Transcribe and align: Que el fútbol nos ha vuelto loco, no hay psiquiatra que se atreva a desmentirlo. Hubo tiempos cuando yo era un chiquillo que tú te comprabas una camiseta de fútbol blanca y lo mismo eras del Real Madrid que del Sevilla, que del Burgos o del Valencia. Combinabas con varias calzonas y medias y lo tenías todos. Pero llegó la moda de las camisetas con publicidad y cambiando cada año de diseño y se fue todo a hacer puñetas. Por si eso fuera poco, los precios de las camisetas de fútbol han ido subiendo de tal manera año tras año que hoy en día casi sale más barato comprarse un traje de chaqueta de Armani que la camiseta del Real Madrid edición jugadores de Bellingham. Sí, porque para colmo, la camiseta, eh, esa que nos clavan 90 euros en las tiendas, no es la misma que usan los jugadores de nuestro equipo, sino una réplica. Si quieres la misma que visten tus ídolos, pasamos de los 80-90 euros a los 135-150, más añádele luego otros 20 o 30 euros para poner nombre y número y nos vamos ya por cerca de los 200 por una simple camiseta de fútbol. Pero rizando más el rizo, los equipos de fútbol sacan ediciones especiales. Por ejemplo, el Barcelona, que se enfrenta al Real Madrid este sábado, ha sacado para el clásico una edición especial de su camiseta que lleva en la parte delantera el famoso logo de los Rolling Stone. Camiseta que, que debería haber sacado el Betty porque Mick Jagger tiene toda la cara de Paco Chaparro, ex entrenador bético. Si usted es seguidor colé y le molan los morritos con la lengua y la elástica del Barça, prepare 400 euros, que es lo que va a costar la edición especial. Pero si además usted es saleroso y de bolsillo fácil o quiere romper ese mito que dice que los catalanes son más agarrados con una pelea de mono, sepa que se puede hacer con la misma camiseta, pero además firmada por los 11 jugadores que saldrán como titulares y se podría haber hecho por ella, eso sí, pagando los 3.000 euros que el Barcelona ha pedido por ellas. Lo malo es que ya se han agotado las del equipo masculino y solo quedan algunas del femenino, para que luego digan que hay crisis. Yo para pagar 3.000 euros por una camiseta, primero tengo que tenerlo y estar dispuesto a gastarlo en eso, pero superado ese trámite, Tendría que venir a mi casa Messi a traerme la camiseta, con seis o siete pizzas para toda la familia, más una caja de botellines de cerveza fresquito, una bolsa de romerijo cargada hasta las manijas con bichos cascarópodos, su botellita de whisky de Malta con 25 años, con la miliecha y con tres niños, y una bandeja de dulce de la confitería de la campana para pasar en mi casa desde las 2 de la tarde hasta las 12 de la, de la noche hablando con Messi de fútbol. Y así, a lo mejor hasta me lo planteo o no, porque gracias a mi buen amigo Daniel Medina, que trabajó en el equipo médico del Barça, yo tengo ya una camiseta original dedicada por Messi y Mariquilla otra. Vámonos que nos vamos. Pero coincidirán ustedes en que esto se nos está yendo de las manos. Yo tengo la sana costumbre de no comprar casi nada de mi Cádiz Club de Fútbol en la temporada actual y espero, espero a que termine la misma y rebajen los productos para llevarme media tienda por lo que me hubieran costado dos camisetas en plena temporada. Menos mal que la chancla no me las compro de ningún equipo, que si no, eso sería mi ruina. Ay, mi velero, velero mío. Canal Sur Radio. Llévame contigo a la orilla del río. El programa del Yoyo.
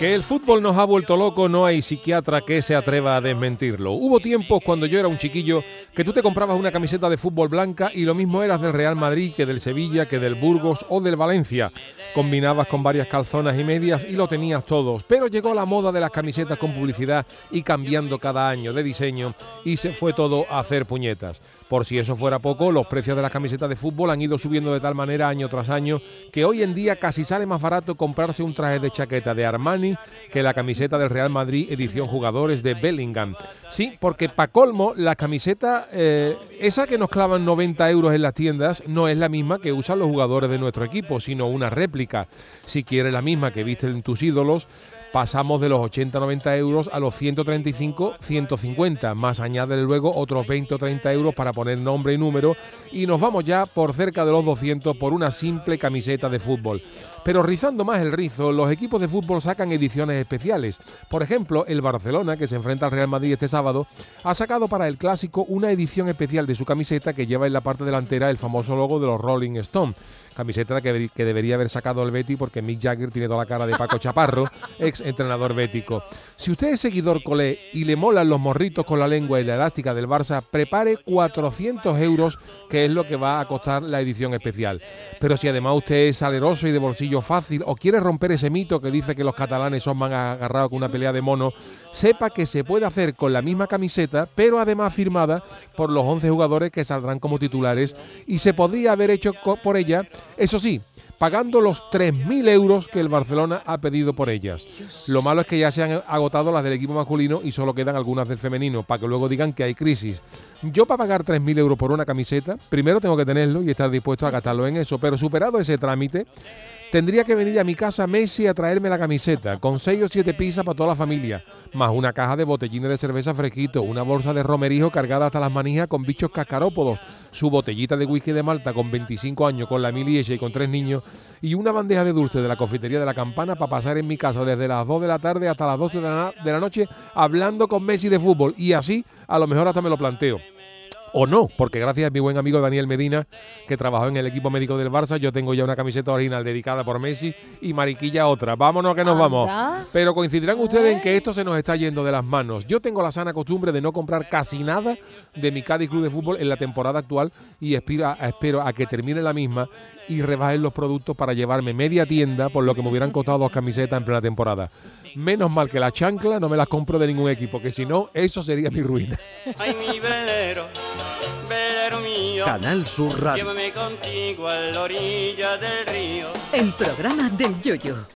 Que 0.00 0.14
el 0.14 0.22
fútbol 0.22 0.62
nos 0.62 0.78
ha 0.78 0.84
vuelto 0.84 1.14
loco, 1.14 1.46
no 1.46 1.66
hay 1.66 1.82
psiquiatra 1.82 2.40
que 2.40 2.62
se 2.62 2.74
atreva 2.74 3.16
a 3.16 3.20
desmentirlo. 3.20 3.92
Hubo 3.92 4.18
tiempos 4.18 4.62
cuando 4.64 4.86
yo 4.86 4.98
era 4.98 5.08
un 5.08 5.18
chiquillo 5.18 5.62
que 5.94 6.04
tú 6.04 6.14
te 6.14 6.22
comprabas 6.22 6.58
una 6.58 6.72
camiseta 6.72 7.10
de 7.10 7.18
fútbol 7.18 7.48
blanca 7.48 7.90
y 7.92 8.06
lo 8.06 8.14
mismo 8.14 8.42
eras 8.42 8.62
del 8.62 8.72
Real 8.72 8.96
Madrid 8.96 9.34
que 9.36 9.44
del 9.44 9.60
Sevilla, 9.60 10.08
que 10.08 10.18
del 10.18 10.36
Burgos 10.36 10.86
o 10.88 11.02
del 11.02 11.16
Valencia. 11.16 11.70
Combinabas 12.14 12.66
con 12.66 12.82
varias 12.82 13.08
calzonas 13.08 13.60
y 13.60 13.62
medias 13.62 14.06
y 14.08 14.12
lo 14.12 14.26
tenías 14.26 14.64
todos. 14.64 15.02
Pero 15.02 15.26
llegó 15.26 15.52
la 15.52 15.66
moda 15.66 15.92
de 15.92 16.00
las 16.00 16.10
camisetas 16.10 16.56
con 16.56 16.72
publicidad 16.72 17.26
y 17.50 17.62
cambiando 17.62 18.18
cada 18.18 18.48
año 18.48 18.72
de 18.72 18.82
diseño 18.82 19.34
y 19.66 19.76
se 19.76 19.92
fue 19.92 20.14
todo 20.14 20.46
a 20.48 20.60
hacer 20.60 20.86
puñetas. 20.86 21.42
Por 21.68 21.84
si 21.84 21.98
eso 21.98 22.16
fuera 22.16 22.38
poco, 22.38 22.72
los 22.72 22.86
precios 22.86 23.16
de 23.16 23.22
las 23.22 23.30
camisetas 23.30 23.68
de 23.68 23.76
fútbol 23.76 24.10
han 24.10 24.22
ido 24.22 24.38
subiendo 24.38 24.72
de 24.72 24.80
tal 24.80 24.94
manera 24.94 25.28
año 25.28 25.48
tras 25.50 25.68
año 25.68 26.00
que 26.32 26.46
hoy 26.46 26.62
en 26.62 26.74
día 26.74 26.96
casi 26.96 27.22
sale 27.22 27.44
más 27.44 27.60
barato 27.60 27.94
comprarse 27.94 28.42
un 28.42 28.54
traje 28.54 28.80
de 28.80 28.90
chaqueta 28.90 29.34
de 29.34 29.44
Armani 29.44 29.89
que 30.30 30.42
la 30.42 30.54
camiseta 30.54 30.98
del 30.98 31.10
Real 31.10 31.30
Madrid 31.30 31.70
edición 31.70 32.06
jugadores 32.06 32.62
de 32.62 32.74
Bellingham. 32.74 33.34
Sí, 33.68 33.96
porque 33.98 34.28
para 34.28 34.50
colmo, 34.52 34.92
la 34.96 35.16
camiseta, 35.16 35.88
eh, 35.92 36.36
esa 36.58 36.86
que 36.86 36.98
nos 36.98 37.08
clavan 37.08 37.44
90 37.44 37.90
euros 37.90 38.14
en 38.14 38.22
las 38.22 38.34
tiendas, 38.34 38.82
no 38.86 39.08
es 39.08 39.16
la 39.16 39.28
misma 39.28 39.60
que 39.60 39.72
usan 39.72 39.98
los 39.98 40.08
jugadores 40.08 40.50
de 40.50 40.58
nuestro 40.58 40.84
equipo, 40.84 41.20
sino 41.20 41.46
una 41.46 41.70
réplica. 41.70 42.28
Si 42.64 42.84
quieres 42.84 43.12
la 43.12 43.22
misma 43.22 43.52
que 43.52 43.64
visten 43.64 44.02
tus 44.02 44.22
ídolos, 44.22 44.66
pasamos 45.12 45.60
de 45.60 45.68
los 45.68 45.80
80-90 45.80 46.56
euros 46.56 46.88
a 46.92 47.00
los 47.00 47.20
135-150, 47.20 49.14
más 49.14 49.40
añádele 49.40 49.82
luego 49.82 50.14
otros 50.14 50.46
20 50.46 50.74
o 50.74 50.78
30 50.78 51.12
euros 51.12 51.34
para 51.34 51.52
poner 51.52 51.78
nombre 51.78 52.14
y 52.14 52.18
número 52.18 52.56
y 52.92 53.06
nos 53.06 53.20
vamos 53.20 53.44
ya 53.44 53.66
por 53.66 53.92
cerca 53.92 54.24
de 54.24 54.32
los 54.32 54.44
200 54.44 54.96
por 54.96 55.12
una 55.12 55.30
simple 55.30 55.78
camiseta 55.78 56.28
de 56.28 56.38
fútbol. 56.38 56.82
Pero 57.24 57.42
rizando 57.42 57.84
más 57.84 58.00
el 58.00 58.12
rizo, 58.12 58.52
los 58.52 58.70
equipos 58.70 59.00
de 59.00 59.08
fútbol 59.08 59.42
sacan 59.42 59.72
ediciones 59.72 60.16
especiales. 60.16 60.78
Por 61.08 61.22
ejemplo, 61.22 61.66
el 61.66 61.80
Barcelona, 61.80 62.36
que 62.36 62.46
se 62.46 62.56
enfrenta 62.56 62.86
al 62.86 62.92
Real 62.92 63.08
Madrid 63.08 63.32
este 63.32 63.48
sábado, 63.48 63.86
ha 64.24 64.34
sacado 64.34 64.68
para 64.68 64.86
el 64.88 64.96
clásico 64.96 65.44
una 65.48 65.70
edición 65.70 66.08
especial 66.08 66.46
de 66.46 66.54
su 66.54 66.64
camiseta 66.64 67.12
que 67.12 67.26
lleva 67.26 67.46
en 67.46 67.52
la 67.52 67.60
parte 67.60 67.84
delantera 67.84 68.30
el 68.30 68.38
famoso 68.38 68.76
logo 68.76 69.00
de 69.00 69.06
los 69.06 69.20
Rolling 69.20 69.56
Stone. 69.56 69.94
Camiseta 70.34 70.80
que, 70.80 71.10
que 71.14 71.24
debería 71.24 71.56
haber 71.56 71.68
sacado 71.68 72.02
el 72.02 72.10
Betty 72.10 72.36
porque 72.36 72.62
Mick 72.62 72.80
Jagger 72.80 73.10
tiene 73.10 73.26
toda 73.26 73.40
la 73.40 73.46
cara 73.46 73.66
de 73.66 73.76
Paco 73.76 73.98
Chaparro, 73.98 74.44
ex 74.78 74.99
entrenador 75.00 75.54
bético. 75.54 76.02
Si 76.36 76.50
usted 76.50 76.68
es 76.68 76.80
seguidor 76.80 77.22
colé 77.22 77.58
y 77.72 77.84
le 77.84 77.96
molan 77.96 78.28
los 78.28 78.40
morritos 78.40 78.84
con 78.84 78.98
la 78.98 79.08
lengua 79.08 79.40
y 79.40 79.44
la 79.44 79.54
elástica 79.54 79.94
del 79.94 80.08
Barça, 80.08 80.42
prepare 80.42 80.96
400 80.98 81.98
euros, 82.00 82.38
que 82.68 82.84
es 82.84 82.90
lo 82.90 83.06
que 83.06 83.16
va 83.16 83.40
a 83.40 83.48
costar 83.48 83.82
la 83.82 84.00
edición 84.00 84.34
especial. 84.34 84.80
Pero 85.20 85.36
si 85.36 85.48
además 85.48 85.76
usted 85.76 86.08
es 86.08 86.16
saleroso 86.16 86.66
y 86.66 86.72
de 86.72 86.78
bolsillo 86.78 87.20
fácil 87.20 87.62
o 87.66 87.74
quiere 87.76 88.00
romper 88.00 88.32
ese 88.32 88.50
mito 88.50 88.80
que 88.80 88.90
dice 88.90 89.14
que 89.14 89.24
los 89.24 89.34
catalanes 89.34 89.82
son 89.82 89.98
más 89.98 90.10
agarrados 90.12 90.70
con 90.70 90.78
una 90.78 90.88
pelea 90.88 91.12
de 91.12 91.22
mono, 91.22 91.52
sepa 91.90 92.30
que 92.30 92.46
se 92.46 92.64
puede 92.64 92.86
hacer 92.86 93.14
con 93.14 93.32
la 93.32 93.42
misma 93.42 93.66
camiseta, 93.66 94.28
pero 94.34 94.58
además 94.58 94.94
firmada 94.94 95.42
por 95.76 95.90
los 95.90 96.04
11 96.04 96.30
jugadores 96.30 96.70
que 96.70 96.84
saldrán 96.84 97.18
como 97.18 97.38
titulares 97.38 97.96
y 98.26 98.38
se 98.38 98.54
podría 98.54 98.92
haber 98.92 99.10
hecho 99.10 99.32
por 99.62 99.76
ella, 99.76 100.08
eso 100.36 100.58
sí, 100.58 100.80
pagando 101.20 101.60
los 101.60 101.82
3.000 101.90 102.48
euros 102.48 102.88
que 102.88 102.98
el 102.98 103.10
Barcelona 103.10 103.62
ha 103.66 103.76
pedido 103.76 104.14
por 104.14 104.30
ellas. 104.30 104.64
Lo 105.06 105.20
malo 105.20 105.42
es 105.42 105.46
que 105.46 105.58
ya 105.58 105.70
se 105.70 105.82
han 105.82 106.02
agotado 106.06 106.50
las 106.50 106.64
del 106.64 106.72
equipo 106.72 106.94
masculino 106.94 107.42
y 107.44 107.52
solo 107.52 107.74
quedan 107.74 107.94
algunas 107.94 108.26
del 108.26 108.38
femenino, 108.38 108.84
para 108.84 109.00
que 109.00 109.06
luego 109.06 109.28
digan 109.28 109.52
que 109.52 109.62
hay 109.62 109.74
crisis. 109.74 110.22
Yo 110.62 110.86
para 110.86 110.96
pagar 110.96 111.22
3.000 111.22 111.58
euros 111.58 111.76
por 111.76 111.92
una 111.92 112.06
camiseta, 112.06 112.56
primero 112.70 113.02
tengo 113.02 113.18
que 113.18 113.26
tenerlo 113.26 113.62
y 113.62 113.68
estar 113.68 113.90
dispuesto 113.90 114.26
a 114.26 114.30
gastarlo 114.30 114.66
en 114.66 114.78
eso, 114.78 114.98
pero 114.98 115.18
superado 115.18 115.58
ese 115.58 115.76
trámite, 115.76 116.26
Tendría 116.90 117.22
que 117.22 117.36
venir 117.36 117.60
a 117.60 117.62
mi 117.62 117.76
casa 117.76 118.08
Messi 118.08 118.48
a 118.48 118.54
traerme 118.54 118.90
la 118.90 118.98
camiseta, 118.98 119.58
con 119.58 119.78
seis 119.78 120.02
o 120.02 120.08
siete 120.08 120.34
pizzas 120.34 120.64
para 120.64 120.76
toda 120.76 120.88
la 120.88 120.96
familia, 120.96 121.44
más 121.72 121.92
una 121.92 122.12
caja 122.12 122.34
de 122.34 122.42
botellines 122.42 122.90
de 122.90 122.96
cerveza 122.96 123.32
fresquito, 123.32 123.82
una 123.82 124.02
bolsa 124.02 124.34
de 124.34 124.42
romerijo 124.42 124.90
cargada 124.90 125.26
hasta 125.26 125.38
las 125.38 125.52
manijas 125.52 125.86
con 125.86 126.02
bichos 126.02 126.32
cascarópodos, 126.32 126.98
su 127.30 127.48
botellita 127.48 127.96
de 127.96 128.06
whisky 128.06 128.32
de 128.32 128.42
Malta 128.42 128.74
con 128.74 128.90
25 128.90 129.46
años, 129.46 129.68
con 129.68 129.80
la 129.82 129.92
miliecha 129.92 130.34
y 130.34 130.38
con 130.38 130.50
tres 130.50 130.68
niños, 130.68 131.04
y 131.40 131.54
una 131.54 131.72
bandeja 131.72 132.04
de 132.04 132.12
dulce 132.12 132.40
de 132.40 132.48
la 132.48 132.56
confitería 132.56 133.00
de 133.00 133.06
la 133.06 133.14
campana 133.14 133.54
para 133.56 133.70
pasar 133.70 133.98
en 133.98 134.06
mi 134.06 134.16
casa 134.16 134.44
desde 134.44 134.68
las 134.68 134.86
2 134.86 135.02
de 135.02 135.08
la 135.08 135.18
tarde 135.18 135.48
hasta 135.48 135.66
las 135.66 135.78
12 135.78 136.00
de 136.00 136.02
la, 136.02 136.34
de 136.44 136.52
la 136.52 136.60
noche 136.60 136.88
hablando 137.14 137.68
con 137.68 137.84
Messi 137.84 138.08
de 138.08 138.20
fútbol. 138.20 138.54
Y 138.56 138.72
así, 138.72 139.04
a 139.26 139.38
lo 139.38 139.46
mejor 139.46 139.68
hasta 139.68 139.82
me 139.82 139.90
lo 139.90 139.96
planteo 139.96 140.38
o 141.12 141.26
no, 141.26 141.48
porque 141.56 141.80
gracias 141.80 142.06
a 142.06 142.10
mi 142.10 142.20
buen 142.20 142.36
amigo 142.36 142.60
Daniel 142.60 142.86
Medina, 142.86 143.26
que 143.66 143.76
trabajó 143.76 144.08
en 144.08 144.16
el 144.16 144.26
equipo 144.26 144.50
médico 144.50 144.76
del 144.76 144.90
Barça, 144.90 145.16
yo 145.16 145.32
tengo 145.32 145.54
ya 145.54 145.64
una 145.64 145.76
camiseta 145.76 146.12
original 146.12 146.44
dedicada 146.44 146.84
por 146.84 146.98
Messi 146.98 147.34
y 147.60 147.72
Mariquilla 147.72 148.26
otra. 148.26 148.56
Vámonos 148.56 148.94
que 148.94 149.04
nos 149.04 149.18
vamos. 149.18 149.50
Pero 149.92 150.14
coincidirán 150.14 150.58
ustedes 150.58 150.94
en 150.94 151.00
que 151.00 151.16
esto 151.16 151.32
se 151.32 151.44
nos 151.44 151.56
está 151.56 151.76
yendo 151.76 152.04
de 152.04 152.12
las 152.12 152.24
manos. 152.24 152.66
Yo 152.66 152.80
tengo 152.80 153.02
la 153.02 153.12
sana 153.12 153.32
costumbre 153.32 153.72
de 153.72 153.80
no 153.80 153.92
comprar 153.92 154.28
casi 154.28 154.62
nada 154.62 154.96
de 155.34 155.52
mi 155.52 155.62
Cádiz 155.62 155.88
Club 155.88 156.02
de 156.02 156.10
Fútbol 156.10 156.36
en 156.40 156.48
la 156.48 156.56
temporada 156.56 156.98
actual 156.98 157.32
y 157.60 157.74
espero, 157.74 158.14
espero 158.20 158.62
a 158.62 158.72
que 158.72 158.86
termine 158.86 159.22
la 159.22 159.32
misma 159.32 159.68
y 160.08 160.22
rebajen 160.22 160.60
los 160.60 160.72
productos 160.72 161.16
para 161.16 161.32
llevarme 161.32 161.72
media 161.72 162.04
tienda 162.04 162.48
por 162.48 162.64
lo 162.64 162.74
que 162.74 162.82
me 162.82 162.88
hubieran 162.88 163.12
costado 163.12 163.38
dos 163.38 163.52
camisetas 163.52 163.96
en 163.96 164.04
plena 164.04 164.20
temporada. 164.20 164.70
Menos 165.14 165.50
mal 165.50 165.68
que 165.68 165.80
la 165.80 165.90
chancla 165.90 166.38
no 166.40 166.48
me 166.48 166.56
las 166.56 166.68
compro 166.68 166.98
de 166.98 167.06
ningún 167.06 167.30
equipo, 167.30 167.60
que 167.60 167.70
si 167.70 167.86
no, 167.86 168.10
eso 168.14 168.42
sería 168.42 168.70
mi 168.70 168.82
ruina. 168.82 169.18
Ay, 169.58 169.74
mi 169.74 170.00
velero, 170.00 170.68
velero 171.48 172.00
mío. 172.00 172.44
Canal 172.44 172.86
Sur 172.86 173.20
Radio. 173.22 173.44
Llévame 173.44 173.72
contigo 173.72 174.48
a 174.48 174.56
la 174.56 174.82
orilla 174.82 175.56
del 175.56 175.86
río. 175.86 176.28
El 176.52 176.72
programa 176.72 177.28
del 177.30 177.60
Yoyo. 177.60 178.06